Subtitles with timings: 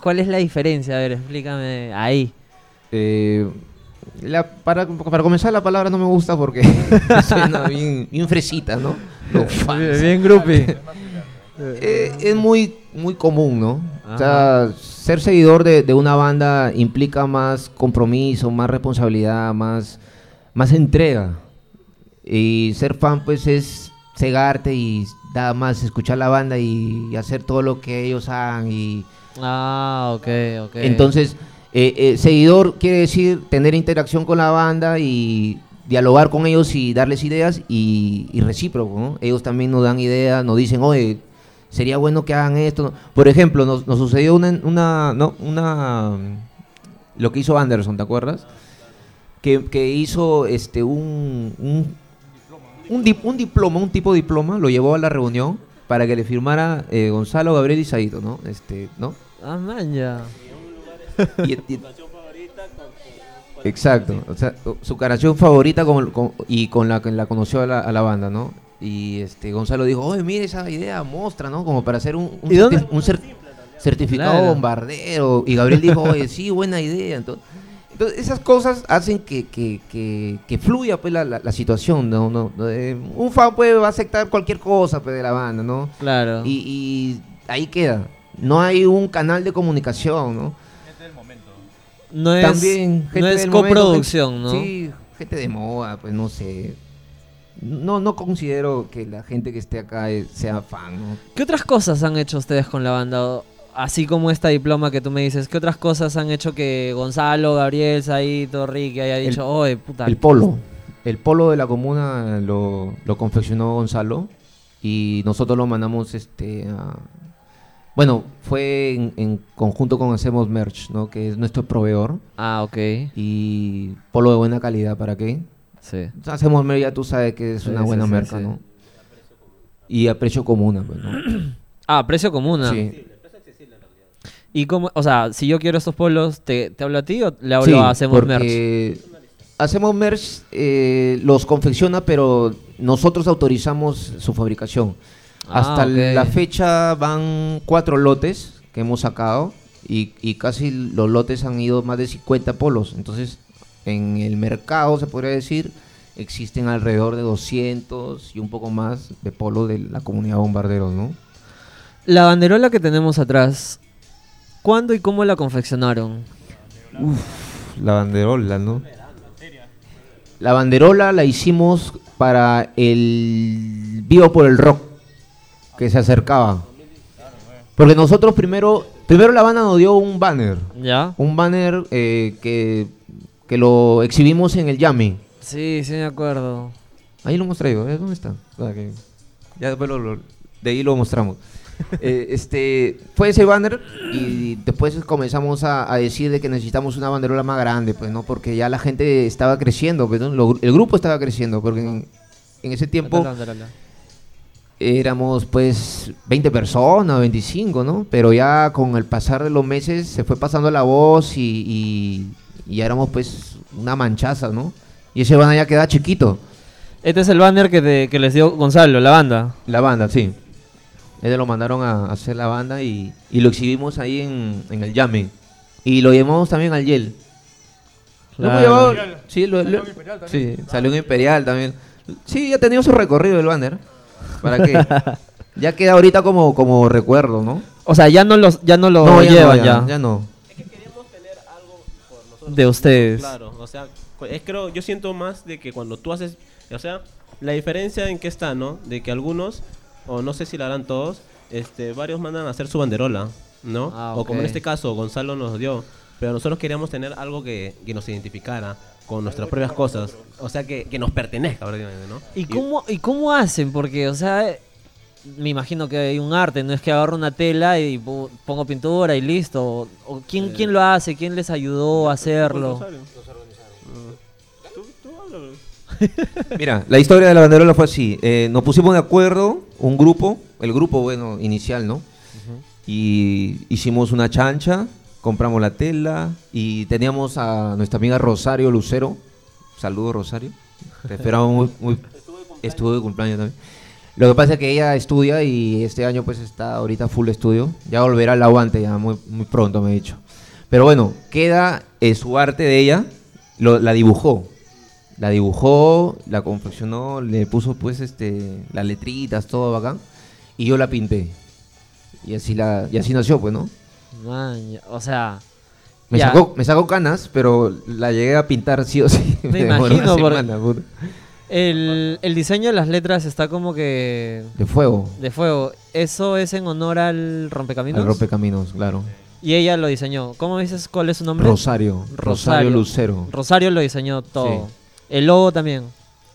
[0.00, 0.96] ¿Cuál es la diferencia?
[0.96, 2.32] A ver, explícame ahí.
[2.92, 3.46] Eh,
[4.22, 6.62] la- para, para comenzar, la palabra no me gusta porque
[7.28, 8.94] suena bien, bien fresita, ¿no?
[9.64, 10.00] Fans.
[10.00, 10.76] Bien groupie.
[11.58, 13.80] Eh, es muy, muy común, ¿no?
[14.12, 20.00] O sea, ser seguidor de, de una banda implica más compromiso, más responsabilidad, más,
[20.54, 21.34] más entrega.
[22.24, 25.04] Y ser fan, pues, es cegarte y
[25.34, 28.70] nada más escuchar la banda y, y hacer todo lo que ellos hagan.
[28.72, 29.04] Y
[29.40, 30.28] Ah, ok,
[30.64, 30.76] ok.
[30.76, 31.36] entonces,
[31.72, 36.94] eh, eh, seguidor quiere decir tener interacción con la banda y dialogar con ellos y
[36.94, 39.18] darles ideas y, recíproco, ¿no?
[39.20, 41.18] Ellos también nos dan ideas, nos dicen, oye,
[41.68, 42.92] sería bueno que hagan esto.
[43.14, 46.16] Por ejemplo, nos, nos sucedió una, una, no, una,
[47.16, 48.46] lo que hizo Anderson, ¿te acuerdas?
[49.42, 51.96] Que, hizo este un, un,
[52.88, 55.58] un, un diploma, un tipo de diploma, lo llevó a la reunión
[55.90, 58.38] para que le firmara eh, Gonzalo, Gabriel y Saito, ¿no?
[58.46, 59.12] Este, ¿no?
[59.42, 60.20] Ah, man, ya.
[61.44, 61.80] Y- y-
[63.64, 67.66] Exacto, o sea, su canción favorita con- con- y con la que la conoció a
[67.66, 68.54] la, a la banda, ¿no?
[68.80, 71.64] Y este Gonzalo dijo, oye, mire esa idea, mostra, ¿no?
[71.64, 72.78] Como para hacer un, un ¿Y dónde?
[72.78, 73.20] certi- un cer-
[73.78, 74.46] certificado Claro.
[74.46, 75.44] bombardero.
[75.46, 77.16] Y Gabriel dijo, oye, sí, buena idea.
[77.16, 77.44] Entonces,
[78.00, 82.30] entonces, esas cosas hacen que, que, que, que fluya pues, la, la- la situación, ¿no?
[82.30, 85.90] no Eh, un fan puede va a aceptar cualquier cosa pues, de la banda, ¿no?
[85.98, 86.42] Claro.
[86.46, 88.06] Y, y ahí queda.
[88.38, 90.54] No hay un canal de comunicación, ¿no?
[92.12, 94.50] no es, También no es del momento, coproducción, ¿no?
[94.50, 96.74] gente- Sí, gente de moda, pues no sé.
[97.60, 101.16] No, no considero que la gente que esté acá eh, sea fan, ¿no?
[101.34, 103.42] ¿Qué otras cosas han hecho ustedes con la banda?
[103.74, 107.54] Así como esta diploma que tú me dices, ¿qué otras cosas han hecho que Gonzalo,
[107.54, 110.06] Gabriel, Saito, Ricky haya dicho, oye, puta?
[110.06, 110.58] El polo.
[111.04, 114.28] El polo de la comuna lo, lo confeccionó Gonzalo
[114.82, 116.96] y nosotros lo mandamos este a-
[117.96, 121.08] Bueno, fue en, en conjunto con Hacemos Merch, ¿no?
[121.08, 122.18] Que es nuestro proveedor.
[122.36, 122.76] Ah, ok.
[123.16, 125.40] Y polo de buena calidad, ¿para qué?
[125.80, 126.08] Sí.
[126.26, 128.42] Hacemos Merch, ya tú sabes que es una sí, buena sí, marca, sí.
[128.44, 128.58] ¿no?
[129.88, 131.10] Y a precio comuna, pues, ¿no?
[131.92, 132.62] Ah, precio común.
[132.62, 132.70] ah.
[132.70, 133.04] Sí.
[134.52, 137.36] ¿Y cómo, o sea, si yo quiero estos polos, ¿te, te hablo a ti o
[137.40, 138.98] le hablo Sí, a Hacemos Merch?
[139.58, 144.96] Hacemos Merch eh, los confecciona, pero nosotros autorizamos su fabricación.
[145.48, 145.90] Ah, Hasta ok.
[146.14, 149.52] la fecha van cuatro lotes que hemos sacado
[149.86, 152.94] y, y casi los lotes han ido más de 50 polos.
[152.96, 153.38] Entonces,
[153.84, 155.70] en el mercado, se podría decir,
[156.16, 161.12] existen alrededor de 200 y un poco más de polos de la comunidad bombarderos, ¿no?
[162.06, 163.78] La banderola que tenemos atrás,
[164.62, 166.22] ¿cuándo y cómo la confeccionaron?
[167.82, 168.82] La banderola, ¿no?
[170.38, 174.80] La banderola la hicimos para el Vivo por el Rock
[175.78, 176.64] que se acercaba.
[177.74, 181.14] Porque nosotros primero, primero la banda nos dio un banner, ¿Ya?
[181.16, 182.86] un banner eh, que,
[183.48, 185.16] que lo exhibimos en el Yami.
[185.40, 186.70] Sí, sí me acuerdo.
[187.24, 187.96] Ahí lo hemos traído, ¿eh?
[187.98, 188.34] ¿dónde está?
[188.58, 188.92] Que-
[189.58, 190.18] Ya después lo- lo-
[190.62, 191.36] de ahí lo mostramos.
[192.00, 193.80] Eh, este fue ese banner
[194.12, 198.22] y después comenzamos a, a decir de que necesitamos una banderola más grande, pues no,
[198.22, 200.30] porque ya la gente estaba creciendo, pues, ¿no?
[200.30, 202.06] Lo- el grupo estaba creciendo, porque en,
[202.62, 203.18] en ese tiempo
[204.78, 208.06] éramos pues 20 personas, 25, ¿no?
[208.10, 212.26] Pero ya con el pasar de los meses se fue pasando la voz y, y,
[212.66, 214.72] y ya éramos pues una manchaza, ¿no?
[215.14, 216.38] Y ese banner ya queda chiquito.
[217.02, 219.54] Este es el banner que, te- que les dio Gonzalo, la banda.
[219.66, 220.32] La banda, sí.
[221.22, 224.94] Ellos lo mandaron a hacer la banda y, y lo exhibimos ahí en, en el
[224.94, 225.28] Yame.
[225.84, 227.14] Y lo llevamos también al Yel.
[228.38, 228.92] Lo hemos Claro.
[228.94, 229.82] llevado- sí, lo- lo-
[230.26, 231.74] sí, salió un Imperial también.
[232.24, 233.78] Sí, ya ha tenido su recorrido el banner.
[234.42, 234.72] ¿Para qué?
[235.56, 237.62] ya queda ahorita como, como recuerdo, ¿no?
[237.84, 239.98] O sea, ya no, los, ya no lo no, ya llevan no, ya, ya, ya
[239.98, 240.22] no.
[242.48, 243.20] de ustedes.
[243.20, 243.86] Claro, o sea,
[244.28, 246.36] es creo, yo siento más de que cuando tú haces,
[246.70, 247.02] o sea,
[247.40, 248.78] la diferencia en qué está, ¿no?
[248.86, 249.62] De que algunos,
[250.06, 251.18] o no sé si la harán todos,
[251.50, 253.28] este, varios mandan a hacer su banderola,
[253.62, 253.92] ¿no?
[253.94, 255.84] Ah, O como en este caso, Gonzalo nos dio,
[256.18, 258.76] pero nosotros queríamos tener algo que, que nos identificara
[259.06, 262.20] con nuestras propias cosas, o sea, que, que nos pertenezca, prácticamente, ¿no?
[262.34, 263.72] ¿Y cómo, ¿Y cómo hacen?
[263.72, 264.54] Porque, o sea,
[265.36, 268.64] me imagino que hay un arte, no es que agarro una tela y pu- pongo
[268.64, 269.62] pintura y listo.
[269.62, 271.16] O, o ¿quién, Eh, ¿Quién lo hace?
[271.16, 272.80] ¿Quién les ayudó a hacerlo?
[276.58, 278.18] Mira, la historia de la banderola fue así.
[278.22, 282.02] eh, nos pusimos de acuerdo, un grupo, el grupo, bueno, inicial, ¿no?
[282.86, 284.86] Y hicimos una chancha,
[285.20, 289.16] compramos la tela y teníamos a nuestra amiga Rosario Lucero.
[289.78, 290.50] Saludos, Rosario.
[291.06, 291.98] Te esperamos muy, muy-
[292.62, 293.56] Estuvo de cumpleaños también.
[294.16, 297.70] Lo que pasa es que ella estudia y este año pues está ahorita full estudio.
[297.90, 300.16] Ya volverá al aguante ya muy, muy pronto, me he dicho.
[300.68, 303.04] Pero bueno, queda eh, su arte de ella,
[303.58, 304.44] lo- la dibujó.
[305.20, 309.98] La dibujó, la confeccionó, le puso pues este las letritas, todo bacán.
[310.56, 311.30] Y yo la pinté.
[312.26, 313.68] Y así la, y así nació, pues, ¿no?
[314.24, 315.38] Man, o sea,
[316.08, 316.28] Me Ya.
[316.32, 319.38] sacó, me sacó canas, pero la llegué a pintar sí o sí.
[319.44, 320.80] Me imagino, porque- semana, puta.
[321.48, 325.08] el, el diseño de las letras está como que De fuego.
[325.20, 325.72] de fuego.
[325.92, 328.00] ¿Eso es en honor al rompecaminos?
[328.00, 329.02] Al rompecaminos, claro.
[329.42, 330.32] Y ella lo diseñó.
[330.36, 331.46] ¿Cómo dices cuál es su nombre?
[331.46, 332.04] Rosario.
[332.16, 332.70] Rosario, Rosario.
[332.70, 333.26] Lucero.
[333.30, 334.68] Rosario lo diseñó todo.
[335.10, 335.82] El logo también.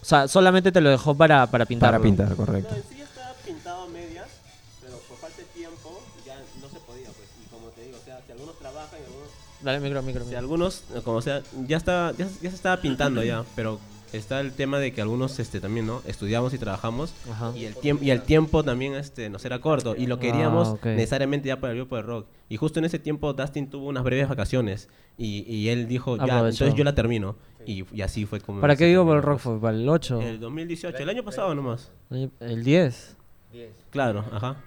[0.01, 1.91] O sea, solamente te lo dejó para, para pintar.
[1.91, 2.69] Para pintar, correcto.
[2.71, 4.27] No, en sí estaba pintado a medias,
[4.81, 7.27] pero por falta de tiempo ya no se podía, pues.
[7.43, 9.29] Y como te digo, o sea, si algunos trabajan y algunos...
[9.63, 10.39] Dale micro, micro, Si micro.
[10.39, 13.79] algunos, eh, como sea, ya está, ya, ya se estaba pintando ya, pero
[14.13, 16.01] está el tema de que algunos este también, ¿no?
[16.05, 17.51] Estudiamos y trabajamos Ajá.
[17.55, 20.71] y el tiempo y el tiempo también este nos era corto y lo queríamos Ah,
[20.73, 20.85] ok.
[20.85, 22.27] necesariamente ya para el grupo de rock.
[22.47, 24.87] Y justo en ese tiempo Dustin tuvo unas breves vacaciones
[25.17, 26.63] y, y él dijo, ya, Aprovechó.
[26.65, 27.35] entonces yo la termino.
[27.65, 28.61] Y, y así fue como...
[28.61, 29.59] ¿Para qué vivo por el rock fue?
[29.59, 30.21] ¿Para el 8?
[30.21, 31.91] El 2018, el año pasado nomás.
[32.39, 33.17] ¿El 10?
[33.89, 34.57] Claro, ajá.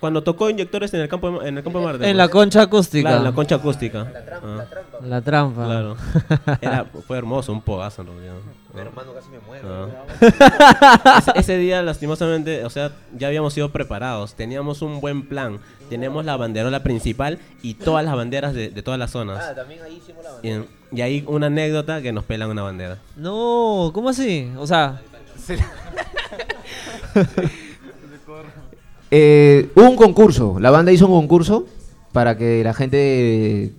[0.00, 2.10] Cuando tocó inyectores en el campo de, en el campo de Marte.
[2.10, 2.32] En la pues.
[2.32, 3.08] concha acústica.
[3.08, 4.12] Claro, en la concha acústica.
[4.42, 4.64] Ah,
[5.02, 5.64] La trampa.
[5.64, 5.96] Claro.
[6.60, 8.34] Era, fue hermoso, un pogazo en realidad.
[8.74, 8.80] ¿no?
[8.80, 9.64] hermano casi me muere.
[9.66, 11.18] Ah.
[11.20, 14.34] ese, ese día, lastimosamente, o sea, ya habíamos sido preparados.
[14.34, 15.60] Teníamos un buen plan.
[15.88, 19.54] Tenemos la banderola principal y todas las banderas de, de todas las zonas.
[19.54, 22.98] también ahí hicimos la Y, y ahí una anécdota que nos pelan una bandera.
[23.16, 24.52] No, ¿cómo así?
[24.58, 25.00] O sea,
[29.10, 31.66] Eh, hubo un concurso, la banda hizo un concurso
[32.12, 33.72] para que la gente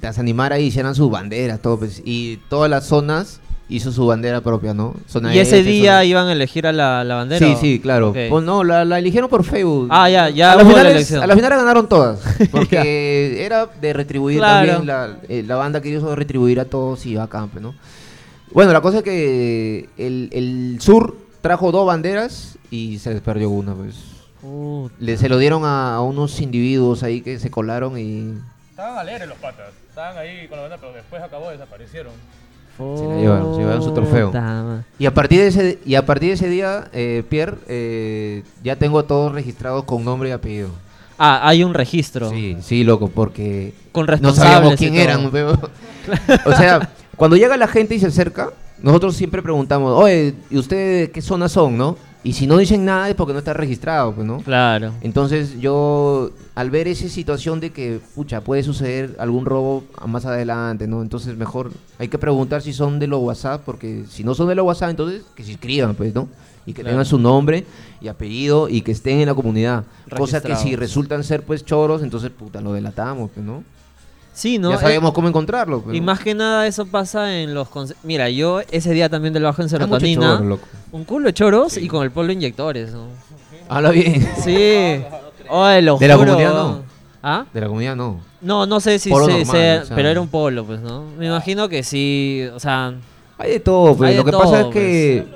[0.00, 4.40] se animara y hicieran sus banderas, todo, pues, y todas las zonas hizo su bandera
[4.40, 4.94] propia, ¿no?
[5.06, 7.46] Zona y ese este, día zona- iban a elegir a la, la bandera.
[7.46, 8.12] Sí, sí, claro.
[8.12, 9.88] Pues no, la, la eligieron por Facebook.
[9.90, 11.22] Ah, ya, ya a la elección.
[11.22, 12.20] a las finales ganaron todas,
[12.50, 14.66] porque era de retribuir Claro.
[14.72, 17.74] también la, eh, la banda que hizo retribuir a todos y bacán, pues, ¿no?
[18.52, 23.74] Bueno, la cosa es que el, el sur trajo dos banderas y se perdió una,
[23.74, 23.94] pues.
[25.00, 28.34] Le, se lo dieron a, a unos individuos ahí que se colaron y
[28.70, 29.66] Estaban alegres los patas.
[29.88, 32.12] Estaban ahí con la banda, pero después acabó, desaparecieron.
[32.78, 34.32] Se la llevaron, se llevaron su trofeo.
[35.00, 38.76] Y a partir de ese y a partir de ese día eh, Pierre eh, ya
[38.76, 40.68] tengo a todos registrados con nombre y apellido.
[41.18, 42.30] Ah, hay un registro.
[42.30, 45.02] Sí, sí, loco, porque Con no sabíamos quién todo.
[45.02, 45.30] eran.
[45.32, 45.58] pero-
[46.46, 48.50] o sea, cuando llega la gente y se acerca,
[48.80, 51.96] nosotros siempre preguntamos, oye, ¿y ustedes qué zona son, no?
[52.28, 54.42] Y si no dicen nada es porque no está registrado, pues, ¿no?
[54.42, 54.92] Claro.
[55.00, 60.86] Entonces yo, al ver esa situación de que, pucha, puede suceder algún robo más adelante,
[60.86, 61.00] ¿no?
[61.00, 64.56] Entonces mejor hay que preguntar si son de los WhatsApp, porque si no son de
[64.56, 66.28] los WhatsApp, entonces que se inscriban, pues, ¿no?
[66.66, 66.96] Y que Claro.
[66.96, 67.64] tengan su nombre
[68.02, 69.84] y apellido y que estén en la comunidad.
[70.14, 73.64] Cosa que si resultan ser, pues, choros, entonces, puta, lo delatamos, pues, ¿no?
[74.38, 74.70] Sí, ¿no?
[74.70, 75.80] ya Eh, sabemos cómo encontrarlo.
[75.82, 77.66] pues, Y más que nada eso pasa en los...
[78.04, 80.34] Mira, yo ese día también del bajo en serotonina.
[80.36, 80.68] choro, loco.
[80.92, 83.06] un culo de choros y con el polvo inyectores, ¿no?
[83.68, 84.26] Habla bien.
[84.44, 85.02] Sí.
[85.50, 86.82] Oye, lo ¿De la comunidad no?
[87.20, 87.46] ¿Ah?
[87.52, 88.20] De la comunidad no.
[88.40, 89.96] No, no sé si Polo se, normal, sea- o sea.
[89.96, 91.04] pero era un polo, pues, ¿no?
[91.18, 92.94] Me imagino que sí, o sea,
[93.38, 94.08] Hay de todo, pues.
[94.10, 94.74] Hay de lo que todo, pasa es pues.
[94.74, 95.26] que...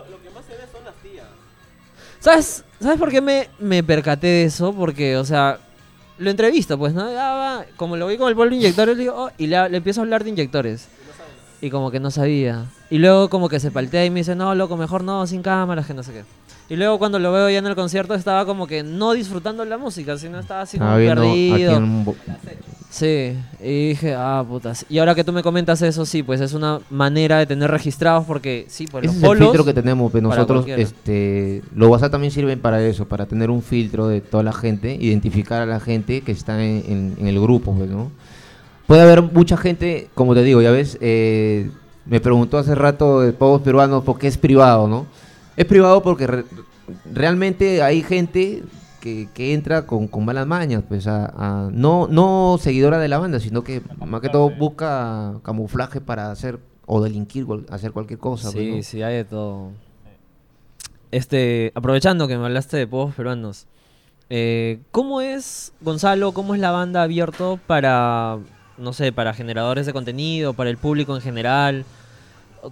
[2.21, 2.65] ¿sabes?
[2.81, 4.73] ¿Sabes por qué me, me percaté de eso?
[4.73, 5.59] Porque, o sea,
[6.23, 7.13] lo entrevisto, pues, ¿no?
[7.13, 10.01] Va, como lo vi con el polvo inyectores, le digo, oh, y le, le empiezo
[10.01, 10.89] a hablar de inyectores.
[11.61, 12.67] Y como que no sabía.
[12.91, 15.87] Y luego como que se paltea y me dice, no, loco, mejor no, sin cámaras,
[15.87, 16.25] que no sé qué.
[16.73, 19.77] Y luego cuando lo veo ya en el concierto estaba como que no disfrutando la
[19.77, 21.81] música, sino estaba así como perdido.
[22.05, 22.17] bo-
[22.89, 24.87] Sí, y dije, ah, putas.
[24.89, 28.25] Y ahora que tú me comentas eso, sí, pues es una manera de tener registrados
[28.27, 29.49] porque, sí, pues Ese los es el polos...
[29.49, 33.63] filtro que tenemos, pues nosotros, este, los WhatsApp también sirven para eso, para tener un
[33.63, 37.39] filtro de toda la gente, identificar a la gente que está en, en- en el
[37.41, 38.11] grupo, pues, ¿no?
[38.87, 41.71] Puede haber mucha gente, como te digo, ya ves, eh,
[42.07, 45.07] me preguntó hace rato de pocos peruanos por qué es privado, ¿no?
[45.57, 46.45] Es privado porque re-
[47.13, 48.63] realmente hay gente
[49.01, 53.19] que, que entra con, con malas mañas, pues, a, a- no, no seguidora de la
[53.19, 58.51] banda, sino que más que todo busca camuflaje para hacer o delinquir, hacer cualquier cosa.
[58.51, 58.83] pues, Sí, ¿no?
[58.83, 59.71] sí, hay de todo.
[61.11, 63.67] Este, aprovechando que me hablaste de povos peruanos,
[64.31, 68.39] eh, ¿cómo es, Gonzalo, cómo es la banda abierto para,
[68.79, 71.85] no sé, para generadores de contenido, para el público en general?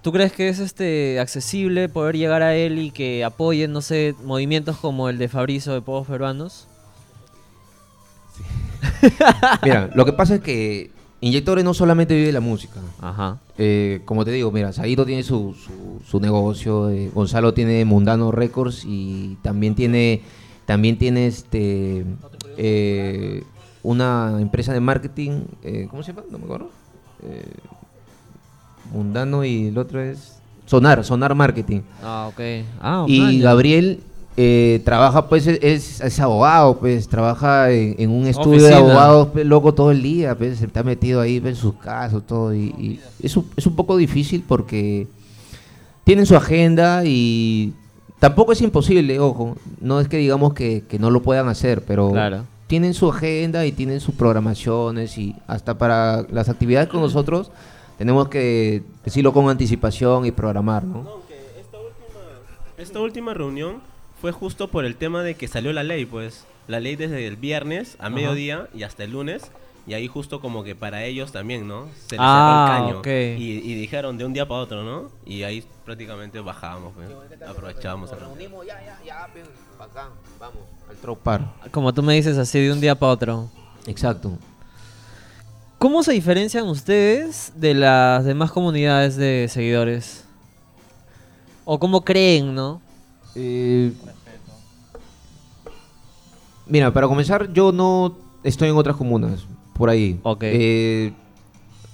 [0.02, 4.14] ¿Tú crees que es este accesible poder llegar a él y que apoyen, no sé,
[4.24, 6.68] movimientos como el de Fabrizio de Povos Peruanos?
[9.62, 10.90] Mira, lo que pasa es que
[11.22, 12.80] Inyectores no solamente vive la música.
[13.00, 13.38] Ajá.
[13.58, 18.32] Eh, como te digo, mira, Saito tiene su, su, su negocio, eh, Gonzalo tiene Mundano
[18.32, 20.22] Records y también tiene,
[20.64, 22.06] también tiene este,
[22.56, 23.42] eh,
[23.82, 26.24] una empresa de marketing, eh, ¿cómo se llama?
[26.30, 26.70] No me acuerdo.
[28.92, 31.80] Mundano y el otro es Sonar, Sonar Marketing.
[32.02, 32.40] Ah, ok.
[32.80, 33.40] Ah, y man.
[33.40, 34.00] Gabriel
[34.36, 39.44] eh, trabaja, pues, es, es abogado, pues, trabaja en, en un estudio de abogados, pues,
[39.44, 42.66] loco, todo el día, pues, se está metido ahí pues, en sus casos, todo, y,
[42.78, 45.08] y es, un, es un poco difícil porque
[46.04, 47.72] tienen su agenda y
[48.18, 52.10] tampoco es imposible, ojo, no es que digamos que, que no lo puedan hacer, pero
[52.12, 52.44] Claro.
[52.66, 57.50] tienen su agenda y tienen sus programaciones y hasta para las actividades con nosotros
[58.00, 61.00] tenemos que decirlo con anticipación y programar, ¿no?
[61.60, 62.20] Esta última,
[62.78, 63.82] esta última reunión
[64.22, 66.46] fue justo por el tema de que salió la ley, pues.
[66.66, 68.14] La ley desde el viernes a Ajá.
[68.14, 69.50] mediodía y hasta el lunes.
[69.86, 71.88] Y ahí justo como que para ellos también, ¿no?
[72.06, 72.98] Se les Ah, cerró el caño.
[73.00, 73.38] ok.
[73.38, 75.10] Y, y dijeron de un día para otro, ¿no?
[75.26, 77.08] Y ahí prácticamente bajábamos, pues.
[77.46, 78.10] Aprovechábamos.
[78.12, 78.18] el-
[78.66, 79.28] ya, ya, ya,
[80.38, 81.52] vamos, al tropar.
[81.70, 83.50] Como tú me dices así de un día para otro.
[83.86, 84.32] Exacto.
[85.80, 90.26] ¿Cómo se diferencian ustedes de las demás comunidades de seguidores?
[91.64, 92.82] ¿O cómo creen, no?
[93.34, 93.90] Eh,
[96.66, 100.20] mira, para comenzar, yo no estoy en otras comunas, por ahí.
[100.22, 100.42] Ok.
[100.42, 101.14] Eh,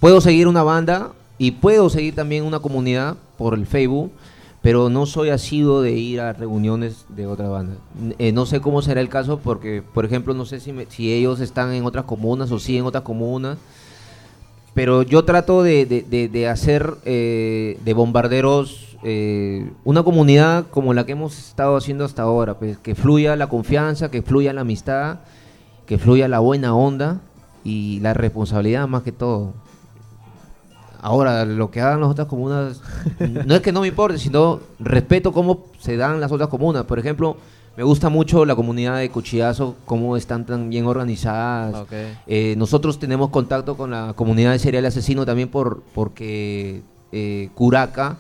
[0.01, 4.11] puedo seguir una banda y puedo seguir también una comunidad por el Facebook,
[4.67, 7.77] pero no soy asiduo de ir a reuniones de otra banda.
[8.03, 10.87] N- eh, no sé cómo será el caso porque, por ejemplo, no sé si, me-
[10.87, 13.59] si ellos están en otras comunas o sí en otras comunas.
[14.75, 20.95] Pero yo trato de, de- de- de hacer eh, de bombarderos eh, una comunidad como
[20.95, 24.63] la que hemos estado haciendo hasta ahora, pues, que fluya la confianza, que fluya la
[24.63, 25.21] amistad,
[25.87, 27.21] que fluya la buena onda
[27.63, 29.53] y la responsabilidad más que todo.
[31.07, 32.81] Ahora, lo que hagan las otras comunas,
[33.47, 36.83] no es que no me importe, sino respeto cómo se dan las otras comunas.
[36.85, 37.37] Por ejemplo,
[37.77, 41.87] me gusta mucho la comunidad de Cuchillazo, cómo están tan bien organizadas.
[42.27, 46.83] Eh, nosotros tenemos contacto con la comunidad de Serial Asesino también por, porque
[47.13, 48.17] eh, Curaca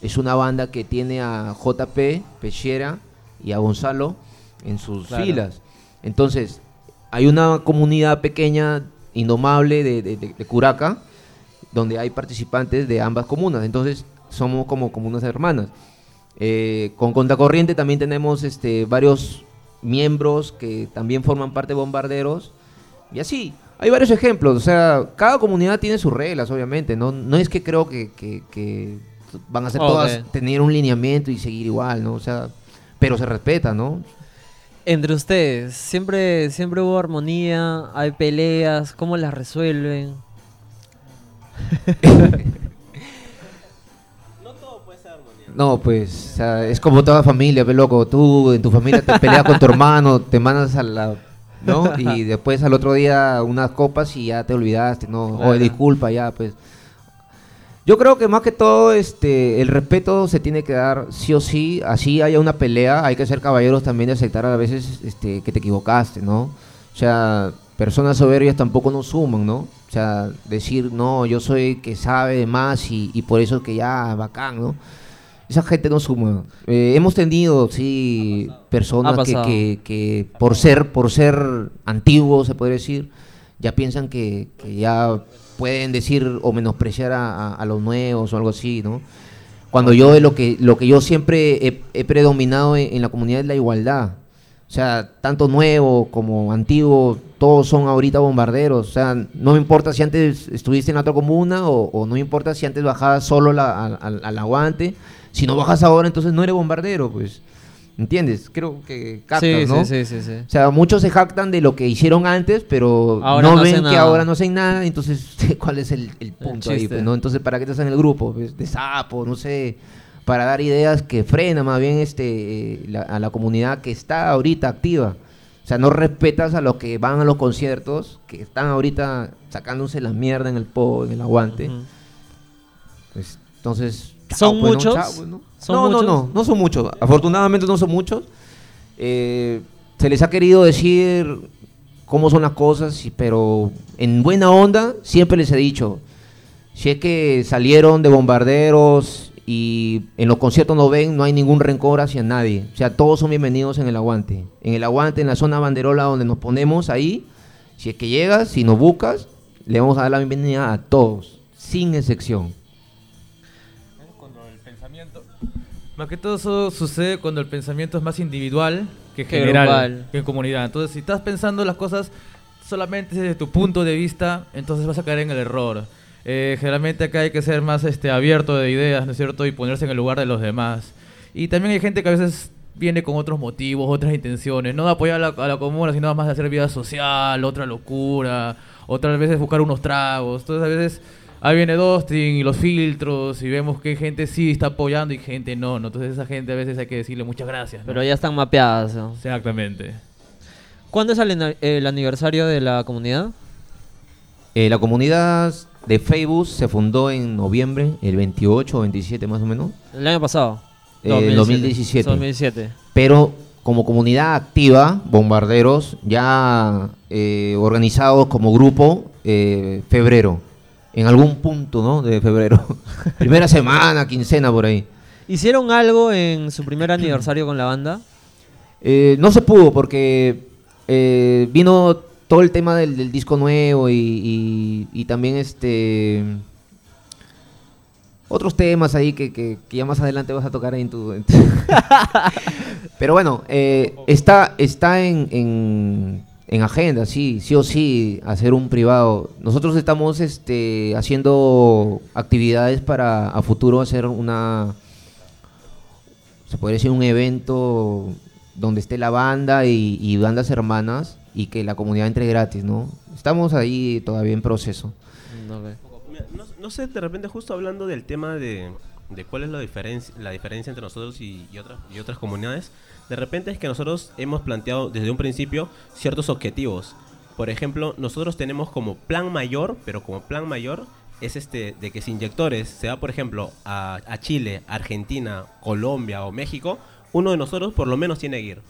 [0.00, 2.98] es una banda que tiene a JP, Pechera
[3.42, 4.14] y a Gonzalo
[4.64, 5.24] en sus Claro.
[5.24, 5.60] filas.
[6.04, 6.60] Entonces,
[7.10, 10.98] hay una comunidad pequeña, indomable de, de- de- de Curaca,
[11.72, 13.64] donde hay participantes de ambas comunas.
[13.64, 15.68] Entonces, somos como comunas hermanas.
[16.40, 19.44] Eh, con Contracorriente también tenemos este, varios
[19.82, 22.52] miembros que también forman parte de Bombarderos.
[23.12, 24.56] Y así, hay varios ejemplos.
[24.56, 26.96] O sea, cada comunidad tiene sus reglas, obviamente.
[26.96, 28.98] No, no es que creo que, que- que
[29.48, 32.14] van a ser todas tener un lineamiento y seguir igual, ¿no?
[32.14, 32.48] O sea,
[32.98, 34.02] pero se respeta, ¿no?
[34.86, 40.14] Entre ustedes, ¿siempre, siempre hubo armonía, hay peleas, ¿cómo las resuelven?
[44.44, 45.46] No todo puede ser armonía.
[45.54, 48.06] No, pues, o sea, es como toda familia, ve loco.
[48.06, 51.14] Tú en tu familia te peleas con tu hermano, te mandas a la.
[51.64, 51.92] ¿No?
[51.98, 55.36] Y después al otro día unas copas y ya te olvidaste, ¿no?
[55.36, 55.50] Claro.
[55.50, 56.54] Oye, disculpa, ya, pues.
[57.84, 61.40] Yo creo que más que todo, este, el respeto se tiene que dar sí o
[61.40, 61.80] sí.
[61.84, 65.52] Así haya una pelea, hay que ser caballeros también de aceptar a veces este, que
[65.52, 66.42] te equivocaste, ¿no?
[66.42, 69.56] O sea, personas soberbias tampoco nos suman, ¿no?
[69.88, 73.62] O sea, decir, no, yo soy que sabe de más y, y por eso es
[73.62, 74.74] que ya, bacán, ¿no?
[75.48, 76.42] Esa gente no suma.
[76.66, 82.72] Eh, hemos tenido, sí, personas que, que, que por ser por ser antiguos, se puede
[82.72, 83.08] decir,
[83.58, 85.22] ya piensan que, que ya
[85.56, 89.00] pueden decir o menospreciar a, a- a los nuevos o algo así, ¿no?
[89.70, 93.08] Cuando yo de lo que lo que yo siempre he, he predominado en, en la
[93.08, 94.10] comunidad es la igualdad.
[94.68, 98.88] O sea, tanto nuevo como antiguo, todos son ahorita bombarderos.
[98.88, 102.14] O sea, no me importa si antes estuviste en la otra comuna o, o no
[102.14, 104.94] me importa si antes bajabas solo la- al, al- al aguante.
[105.32, 107.40] Si no bajas ahora, entonces no eres bombardero, pues.
[107.96, 108.48] ¿Entiendes?
[108.52, 109.84] Creo que captas, sí, ¿no?
[109.84, 110.32] sí, sí, sí, sí.
[110.46, 113.74] O sea, muchos se jactan de lo que hicieron antes, pero Ahora no, no ven
[113.76, 114.00] que nada.
[114.02, 116.86] ahora no hacen nada, entonces, ¿cuál es el, el punto ahí?
[116.86, 117.14] pues, ¿no?
[117.14, 118.32] Entonces, ¿para qué estás en el grupo?
[118.34, 119.76] Pues, de sapo, no sé,
[120.28, 124.28] para dar ideas que frenan más bien este, eh, la- a la comunidad que está
[124.28, 125.16] ahorita activa.
[125.64, 130.02] O sea, no respetas a los que van a los conciertos, que están ahorita sacándose
[130.02, 131.70] la mierda en el po, en el aguante.
[133.14, 134.76] Pues, entonces, ¿Son pues, ¿no?
[134.76, 134.94] muchos?
[134.94, 135.40] Chao, pues, ¿no?
[135.58, 136.02] ¿Son no, muchos?
[136.04, 136.90] no, no, no son muchos.
[137.00, 138.24] Afortunadamente no son muchos.
[138.98, 139.62] Eh,
[139.98, 141.38] se les ha querido decir
[142.04, 146.00] cómo son las cosas, pero en buena onda siempre les he dicho,
[146.74, 151.60] si es que salieron de bombarderos y en los conciertos no ven, no hay ningún
[151.60, 152.66] rencor hacia nadie.
[152.70, 154.44] O sea, todos son bienvenidos en el aguante.
[154.60, 157.24] En el aguante, en la zona banderola donde nos ponemos ahí,
[157.78, 159.26] si es que llegas, si nos buscas,
[159.64, 162.52] le vamos a dar la bienvenida a todos, sin excepción.
[164.18, 165.24] Cuando el pensamiento...
[165.96, 168.86] Más que todo eso sucede cuando el pensamiento es más individual
[169.16, 170.08] que general, grupal.
[170.12, 170.66] que en comunidad.
[170.66, 172.12] Entonces, si estás pensando las cosas
[172.68, 175.86] solamente desde tu punto de vista, entonces vas a caer en el error.
[176.24, 179.46] Eh, generalmente acá hay que ser más este, abierto de ideas, ¿no es cierto?
[179.46, 180.92] Y ponerse en el lugar de los demás.
[181.34, 184.92] Y también hay gente que a veces viene con otros motivos, otras intenciones, no de
[184.92, 188.56] apoyar a la, a la comuna, sino más de hacer vida social, otra locura,
[188.86, 190.42] otras veces buscar unos tragos.
[190.42, 191.02] Entonces a veces
[191.40, 195.56] ahí viene Dostin y los filtros y vemos que gente sí está apoyando y gente
[195.56, 195.88] no, ¿no?
[195.88, 197.82] Entonces esa gente a veces hay que decirle muchas gracias.
[197.82, 197.86] ¿no?
[197.86, 198.94] Pero ya están mapeadas.
[198.94, 199.12] ¿no?
[199.12, 199.94] Exactamente.
[200.90, 203.30] ¿Cuándo es el aniversario de la comunidad?
[204.54, 205.54] Eh, la comunidad
[205.86, 210.20] de Facebook se fundó en noviembre, el 28 o 27 más o menos, El año
[210.20, 210.60] pasado.
[211.02, 212.08] Eh, 2017.
[212.08, 212.70] 2017.
[212.92, 213.32] pero
[213.62, 220.40] como comunidad activa, bombarderos, ya eh, organizados como grupo, eh, febrero,
[220.94, 222.02] en algún punto ¿no?
[222.02, 222.64] de febrero,
[223.18, 224.84] primera semana, quincena por ahí.
[225.28, 228.00] ¿Hicieron algo en su primer aniversario con la banda?
[228.80, 230.48] Eh, no se pudo porque
[230.86, 236.22] eh, vino todo el tema del, del disco nuevo y, y- y también este
[238.28, 241.12] otros temas ahí que, que- que ya más adelante vas a tocar ahí en tu...
[241.12, 241.32] en tu-
[242.98, 248.68] Pero bueno, eh, está, está en, en- en agenda, sí, sí o sí, hacer un
[248.68, 249.30] privado.
[249.40, 254.74] Nosotros estamos este, haciendo actividades para a futuro hacer una
[256.50, 258.08] se puede decir un evento
[258.54, 262.90] donde esté la banda y, y bandas hermanas y que la comunidad entre gratis, ¿no?
[263.14, 264.92] Estamos ahí todavía en proceso.
[265.48, 266.08] Ok.
[266.10, 268.72] Mira, No, no sé, de repente justo hablando del tema de,
[269.08, 272.72] de cuál es la diferencia, la diferencia entre nosotros y, y otras, y otras comunidades,
[273.08, 276.96] de repente es que nosotros hemos planteado desde un principio ciertos objetivos.
[277.36, 280.86] Por ejemplo, nosotros tenemos como plan mayor, pero como plan mayor
[281.20, 286.24] es este de que si inyectores se va, por ejemplo, a, a Chile, Argentina, Colombia
[286.24, 286.80] o México,
[287.12, 288.62] uno de nosotros por lo menos tiene que ir.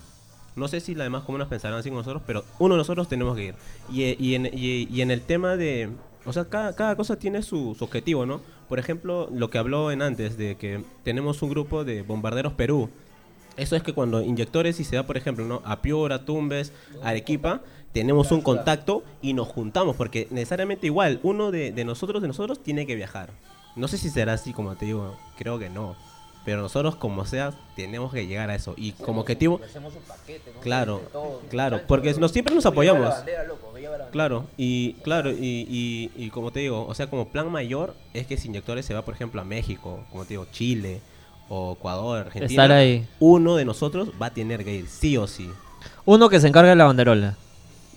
[0.59, 3.37] No sé si las demás comunas pensarán así con nosotros, pero uno de nosotros tenemos
[3.37, 3.55] que ir.
[3.92, 5.90] Y, eh, y en, y- y en el tema de...
[6.27, 8.40] O sea, cada, cada cosa tiene su, objetivo, ¿no?
[8.68, 12.90] Por ejemplo, lo que habló en antes, de que tenemos un grupo de bombarderos Perú.
[13.57, 15.62] Eso es que cuando inyectores, si se da, por ejemplo, ¿no?
[15.64, 21.73] a Piura, Tumbes, Arequipa, tenemos un contacto y nos juntamos, porque necesariamente igual, uno de,
[21.73, 23.31] de nosotros, de nosotros, tiene que viajar.
[23.75, 25.97] No sé si será así, como te digo, creo que no.
[26.48, 28.72] Pero nosotros, como sea, tenemos que llegar a eso.
[28.78, 29.61] Y como objetivo...
[30.62, 31.02] Claro,
[31.50, 33.14] claro, porque no, siempre nos apoyamos.
[34.12, 38.26] Claro, y claro, y, y, y como te digo, o sea, como plan mayor es
[38.26, 41.02] que si inyectores se va, por ejemplo, a México, como te digo, Chile
[41.50, 43.06] o Ecuador, Argentina, Estar ahí.
[43.20, 45.50] uno de nosotros va a tener que ir, sí o sí.
[46.06, 47.37] Uno que se encarga de la banderola.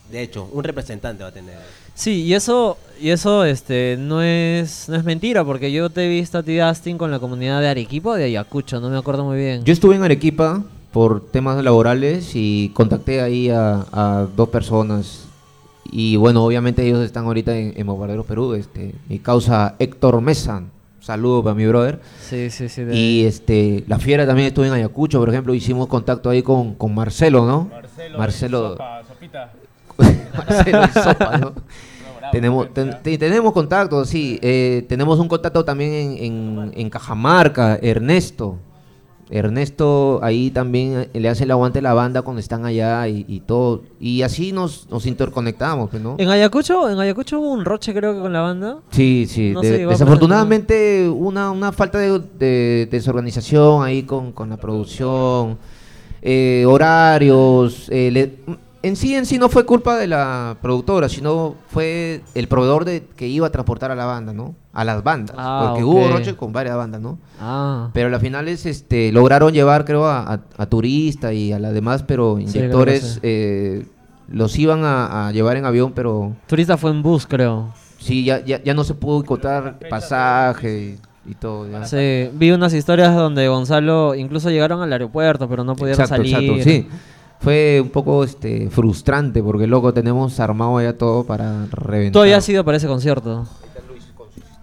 [0.10, 1.58] De hecho, un representante va a tener.
[1.94, 6.10] Sí, y eso, y eso este, no es no es mentira, porque yo te he
[6.10, 9.24] visto a ti, Dustin, con la comunidad de Arequipa o de Ayacucho, no me acuerdo
[9.24, 9.64] muy bien.
[9.64, 15.26] Yo estuve en Arequipa por temas laborales y contacté ahí a, a dos personas.
[15.94, 18.54] Y bueno, obviamente ellos están ahorita en, en Bombarderos Perú.
[18.54, 20.64] Este, mi causa Héctor Mesa.
[21.02, 22.00] Saludo para mi brother.
[22.22, 22.84] Sí, sí, sí.
[22.84, 26.76] de- Y este, la fiera también estuve en Ayacucho, por ejemplo, hicimos contacto ahí con,
[26.76, 27.70] con Marcelo, ¿no?
[27.72, 28.18] Marcelo.
[28.18, 28.70] Marcelo.
[28.72, 29.52] Sopa, sopita.
[30.38, 31.54] Marcelo y Sopa, ¿no?
[32.02, 34.40] No, bravo, tenemos, ten- te- tenemos contacto, sí.
[34.42, 38.58] Eh, tenemos un contacto también en, en- en Cajamarca, Ernesto.
[39.34, 43.24] Ernesto ahí también eh, le hace el aguante a la banda cuando están allá y,
[43.30, 43.84] y todo.
[43.98, 46.16] Y así nos, nos interconectamos, pues, ¿no?
[46.18, 48.80] En Ayacucho, en Ayacucho hubo un roche creo que con la banda.
[48.92, 49.52] Sí, sí.
[49.54, 55.58] No de- desafortunadamente una, una falta de, de desorganización ahí con, con la producción,
[56.22, 57.88] eh, horarios.
[57.90, 58.36] eh, le-
[58.84, 63.04] en sí, en sí no fue culpa de la productora, sino fue el proveedor de
[63.16, 64.56] que iba a transportar a la banda, ¿no?
[64.74, 65.36] A las bandas.
[65.38, 65.90] Ah, porque ok.
[65.90, 67.18] hubo roche con varias bandas, ¿no?
[67.40, 67.90] Ah.
[67.94, 71.74] Pero a las finales este, lograron llevar, creo, a, a, a turista y a las
[71.74, 73.20] demás, pero inyectores sí.
[73.24, 73.86] eh,
[74.28, 77.74] los iban a, a llevar en avión, pero Turista fue en bus, creo.
[78.00, 81.70] Sí, ya, ya, ya no se pudo encontrar pasaje y, y todo.
[81.70, 81.86] ya.
[81.86, 86.58] Sí, vi unas historias donde Gonzalo incluso llegaron al aeropuerto, pero no pudieron exacto, salir.
[86.58, 86.88] exacto, sí.
[87.42, 92.14] Fue un poco este, frustrante porque, loco, tenemos armado ya todo para reventar.
[92.14, 93.48] Tú habías ido para ese concierto.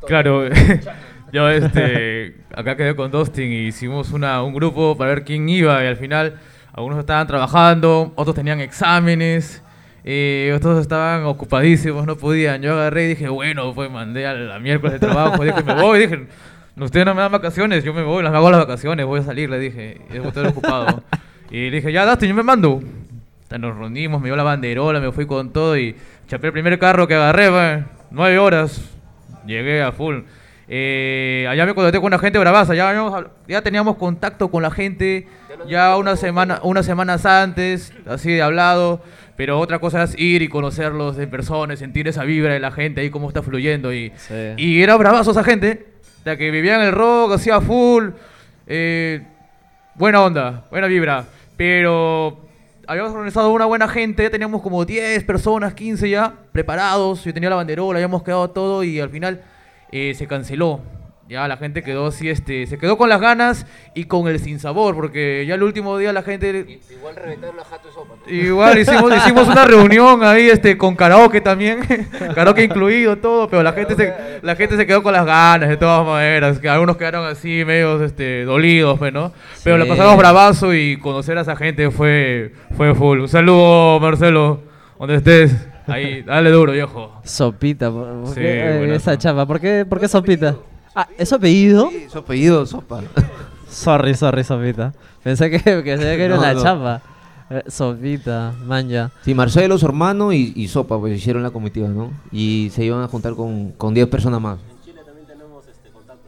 [0.06, 0.48] Claro,
[1.32, 5.82] yo este, acá quedé con Dustin y hicimos una, un grupo para ver quién iba
[5.82, 6.38] y al final
[6.72, 9.60] algunos estaban trabajando, otros tenían exámenes,
[10.04, 12.62] eh, otros estaban ocupadísimos, no podían.
[12.62, 15.98] Yo agarré y dije, bueno, pues mandé a la miércoles de trabajo, dije, me voy,
[15.98, 16.28] dije,
[16.76, 19.50] ustedes no me dan vacaciones, yo me voy, las hago las vacaciones, voy a salir,
[19.50, 21.02] le dije, y estoy ocupado.
[21.50, 22.82] Y le dije, ya Dustin, yo me mando.
[23.58, 27.06] Nos reunimos, me dio la banderola, me fui con todo y chapé el primer carro
[27.08, 27.84] que agarré, pues.
[28.10, 28.82] nueve horas,
[29.46, 30.18] llegué a full.
[30.70, 34.70] Eh, allá me contacté con la gente bravaza, ya, habíamos ya teníamos contacto con la
[34.70, 35.26] gente
[35.66, 39.02] ya una semana, unas semanas antes, así de hablado,
[39.34, 43.00] pero otra cosa es ir y conocerlos en persona, sentir esa vibra de la gente
[43.00, 43.94] ahí, cómo está fluyendo.
[43.94, 44.34] Y, Sí.
[44.58, 45.86] y era bravazo esa gente,
[46.26, 48.10] la que vivía en el rock, hacía full,
[48.66, 49.22] eh,
[49.94, 51.24] buena onda, buena vibra,
[51.58, 52.38] pero
[52.86, 57.50] habíamos organizado una buena gente, ya teníamos como 10 personas, 15 ya, preparados, yo tenía
[57.50, 59.42] la banderola, habíamos quedado todo y al final
[59.90, 60.80] eh, se canceló.
[61.28, 64.94] Ya la gente quedó así, este, se quedó con las ganas y con el sinsabor,
[64.94, 68.14] porque ya el último día la gente Igual reventaron la jato de sopa.
[68.30, 71.80] Igual hicimos, hicimos una reunión ahí este, con karaoke también,
[72.34, 75.76] karaoke incluido, todo, pero la gente, se, la gente se quedó con las ganas de
[75.76, 79.32] todas maneras, que algunos quedaron así medios este, dolidos, pues, ¿no?
[79.64, 79.90] Pero la Sí.
[79.90, 83.20] pasamos bravazo y conocer a esa gente fue, fue full.
[83.20, 84.62] Un saludo, Marcelo,
[84.98, 85.54] donde estés,
[85.86, 87.20] ahí, dale duro, viejo.
[87.24, 89.44] Sopita, ¿por, por Sí, qué, eh, esa chapa?
[89.46, 90.56] ¿Por qué, por qué Sopita?
[91.00, 91.90] Ah, ¿es su apellido?
[91.90, 93.02] Sí, su apellido, sopa.
[93.70, 94.92] Sorry, sorry, Sopita.
[95.22, 96.62] Pensé que, que, pensé que era No, una no.
[96.62, 97.02] chapa.
[97.50, 99.12] Eh, Sopita, manja.
[99.24, 102.10] Sí, Marcelo, su hermano y, y Sopa, pues hicieron la comitiva, ¿no?
[102.32, 104.58] Y se iban a juntar con, con 10 personas más.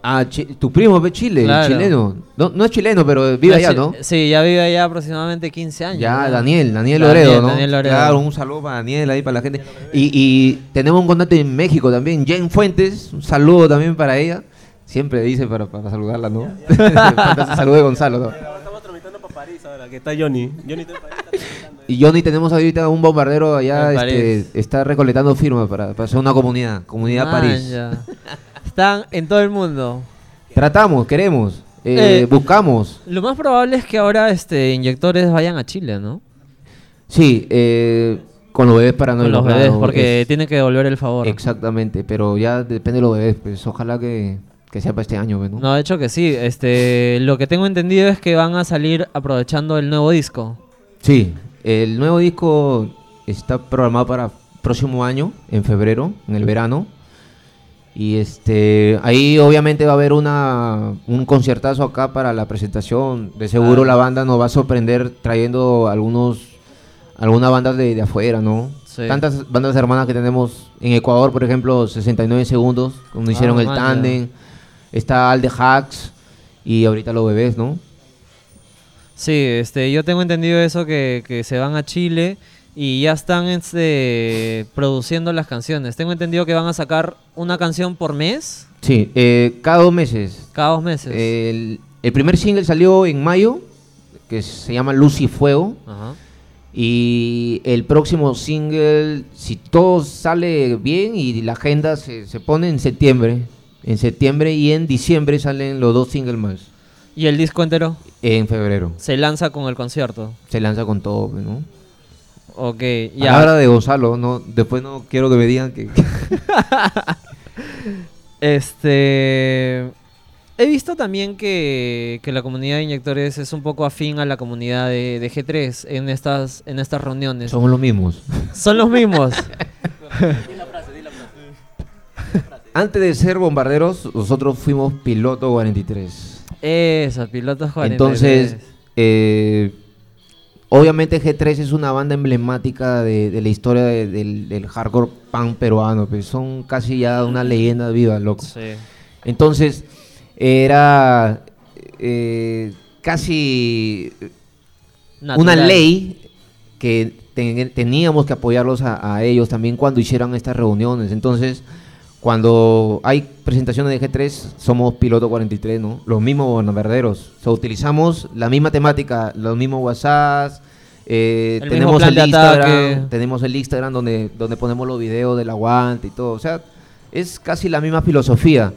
[0.03, 1.69] Ah, Chi- tu primo ve Chile, Claro.
[1.75, 2.17] chileno.
[2.37, 3.93] No, no es chileno, pero vive allá, ¿no?
[4.01, 6.01] Sí, ya vive allá aproximadamente 15 años.
[6.01, 6.31] Ya, ¿no?
[6.31, 7.49] Daniel, Daniel Daniel, Loredo, ¿no?
[7.49, 7.95] Daniel Loredo.
[7.97, 9.61] Claro, un saludo para Daniel ahí, para la gente.
[9.93, 14.43] Y, y tenemos un contacto en México también, Jen Fuentes, un saludo también para ella.
[14.91, 16.49] Siempre dice para, para saludarla, ¿no?
[17.15, 18.31] Para saludo de Gonzalo, ¿no?
[18.31, 20.51] Estamos tramitando para París ahora, que está Johnny.
[20.69, 21.47] Johnny está en París.
[21.87, 24.51] Y Johnny, tenemos ahorita un bombardero allá, este, París.
[24.53, 27.71] está recolectando firmas para, para hacer una comunidad, comunidad París.
[27.73, 28.03] Manja.
[28.67, 30.03] Están en todo el mundo.
[30.55, 33.01] Tratamos, queremos, eh, Eh, buscamos.
[33.07, 36.21] Lo más probable es que ahora este inyectores vayan a Chile, ¿no?
[37.07, 38.19] Sí, eh,
[38.51, 41.29] con los bebés para no Con los bebés, porque es- tienen que devolver el favor.
[41.29, 44.39] Exactamente, pero ya depende de los bebés, pues ojalá que,
[44.71, 45.59] que sea para este año, ¿no?
[45.59, 46.27] No, de hecho que sí.
[46.37, 50.57] Este, lo que tengo entendido es que van a salir aprovechando el nuevo disco.
[51.03, 52.89] Sí, el nuevo disco
[53.27, 54.31] está programado para
[54.63, 56.87] próximo año, en febrero, en el verano.
[57.95, 63.33] Y este ahí obviamente va a haber una, un conciertazo acá para la presentación.
[63.37, 63.87] De seguro Ah.
[63.87, 66.39] la banda nos va a sorprender trayendo algunos
[67.19, 68.71] algunas bandas de, de afuera, ¿no?
[68.87, 69.03] Sí.
[69.09, 73.69] Tantas bandas hermanas que tenemos en Ecuador, por ejemplo, 69 segundos, donde hicieron Ah, el
[73.69, 74.29] tándem.
[74.93, 76.13] Está Alde Hacks
[76.65, 77.79] y ahorita los bebés, ¿no?
[79.15, 82.39] Sí, este, yo tengo entendido eso que, que se van a Chile
[82.75, 85.97] y ya están este, produciendo las canciones.
[85.97, 90.49] Tengo entendido que van a sacar una canción por mes, Sí, eh, cada dos meses.
[90.53, 91.13] cada dos meses.
[91.15, 93.61] El, el primer single salió en mayo,
[94.29, 95.77] que se llama Luz y Fuego.
[95.87, 96.15] Ajá.
[96.73, 102.79] Y el próximo single, si todo sale bien y la agenda se, se pone en
[102.79, 103.43] septiembre.
[103.85, 106.61] En septiembre y en diciembre salen los dos singles más.
[107.17, 108.93] Y el disco entero En febrero.
[108.99, 110.33] se lanza con el concierto.
[110.49, 111.63] Se lanza con todo, ¿no?
[112.57, 112.83] Ok,
[113.17, 113.33] Ya.
[113.33, 115.89] Palabra de Gonzalo, no, después no quiero que me digan que...
[118.41, 119.91] Este.
[120.59, 124.37] He visto también que, que la comunidad de inyectores es un poco afín a la
[124.37, 127.51] comunidad de, de G3 en estas, en estas reuniones.
[127.51, 128.23] Somos los mismos.
[128.55, 129.33] Son los mismos.
[132.81, 136.45] Antes de ser bombarderos, nosotros fuimos piloto 43.
[136.63, 137.93] Eso, pilotos 43.
[137.93, 138.57] Entonces,
[138.97, 139.75] eh,
[140.71, 145.57] obviamente G3 es una banda emblemática de, de la historia de- del, del hardcore punk
[145.57, 148.45] peruano, pues son casi ya una leyenda viva, loco.
[148.45, 148.61] Sí.
[149.25, 149.85] Entonces,
[150.37, 151.45] era
[151.99, 154.13] eh, casi
[155.37, 156.23] una ley
[156.79, 161.13] que ten- teníamos que apoyarlos a, a ellos también cuando hicieran estas reuniones.
[161.13, 161.63] Entonces,
[162.21, 166.01] cuando hay presentaciones de G3, somos piloto 43, ¿no?
[166.05, 167.33] Los mismos verdaderos.
[167.41, 170.53] O sea, utilizamos la misma temática, los mismos WhatsApp.
[171.07, 173.03] eh, El tenemos el Instagram, ataque.
[173.09, 176.33] tenemos el Instagram donde, donde ponemos los videos del aguante y todo.
[176.33, 176.61] O sea,
[177.11, 178.75] es casi la misma filosofía.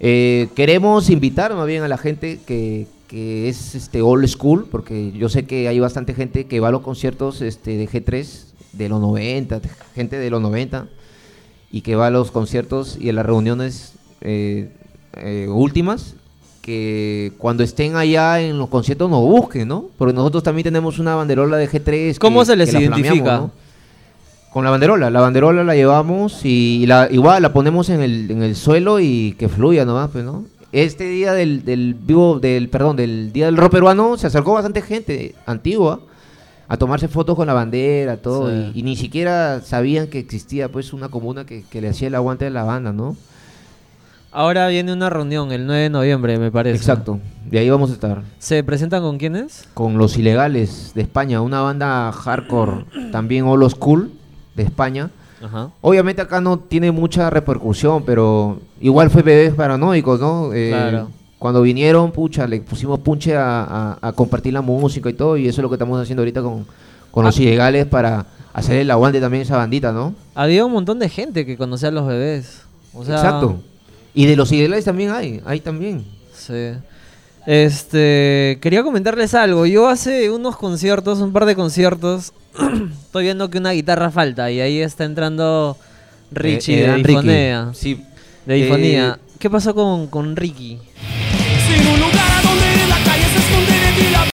[0.00, 5.12] Eh, queremos invitar más bien a la gente que, que es este old school, porque
[5.12, 8.26] yo sé que hay bastante gente que va a los conciertos este, de G3
[8.72, 9.60] de los 90,
[9.94, 10.88] gente de los 90,
[11.74, 14.70] y que va a los conciertos y a las reuniones eh,
[15.16, 16.14] eh, últimas,
[16.62, 19.86] que cuando estén allá en los conciertos nos busquen, ¿no?
[19.98, 22.16] Porque nosotros también tenemos una banderola de G3.
[22.18, 23.38] ¿Cómo que- se les identifica?
[23.38, 23.50] ¿no?
[24.52, 28.44] Con la banderola, la banderola la llevamos y la, igual la ponemos en el, en
[28.44, 30.44] el suelo y que fluya nomás, pues, ¿no?
[30.70, 34.80] Este día del, del vivo, del, perdón, del día del rock peruano se acercó bastante
[34.80, 35.98] gente antigua
[36.68, 38.72] a tomarse fotos con la bandera, todo, Sí.
[38.74, 42.14] y, y ni siquiera sabían que existía pues una comuna que, que le hacía el
[42.14, 43.16] aguante a la banda, ¿no?
[44.32, 46.76] Ahora viene una reunión el 9 de noviembre, me parece.
[46.76, 48.22] Exacto, de ahí vamos a estar.
[48.38, 49.68] ¿Se presentan con quiénes?
[49.74, 54.10] Con Los Ilegales de España, una banda hardcore, también All School
[54.56, 55.10] de España.
[55.40, 55.70] Ajá.
[55.82, 60.52] Obviamente acá no tiene mucha repercusión, pero igual fue bebés paranoicos, ¿no?
[60.52, 61.10] Eh, Claro.
[61.38, 65.46] Cuando vinieron, pucha, le pusimos punche a, a- a compartir la música y todo, y
[65.48, 66.66] eso es lo que estamos haciendo ahorita con,
[67.10, 67.42] con los Ah.
[67.42, 70.14] ilegales para hacer el aguante también esa bandita, ¿no?
[70.34, 72.62] Había un montón de gente que conocía a los bebés.
[72.94, 73.60] O sea, Exacto.
[74.14, 76.04] Y de los ilegales también hay, hay también.
[76.36, 76.72] Sí.
[77.46, 79.66] Este, quería comentarles algo.
[79.66, 82.32] Yo hace unos conciertos, un par de conciertos,
[83.04, 85.76] estoy viendo que una guitarra falta y ahí está entrando
[86.30, 87.02] Richie Eh, de.
[87.02, 87.70] Difonea.
[87.74, 88.02] Sí.
[88.46, 89.18] De Difonía.
[89.20, 90.78] Eh, ¿Qué pasó con, con Ricky?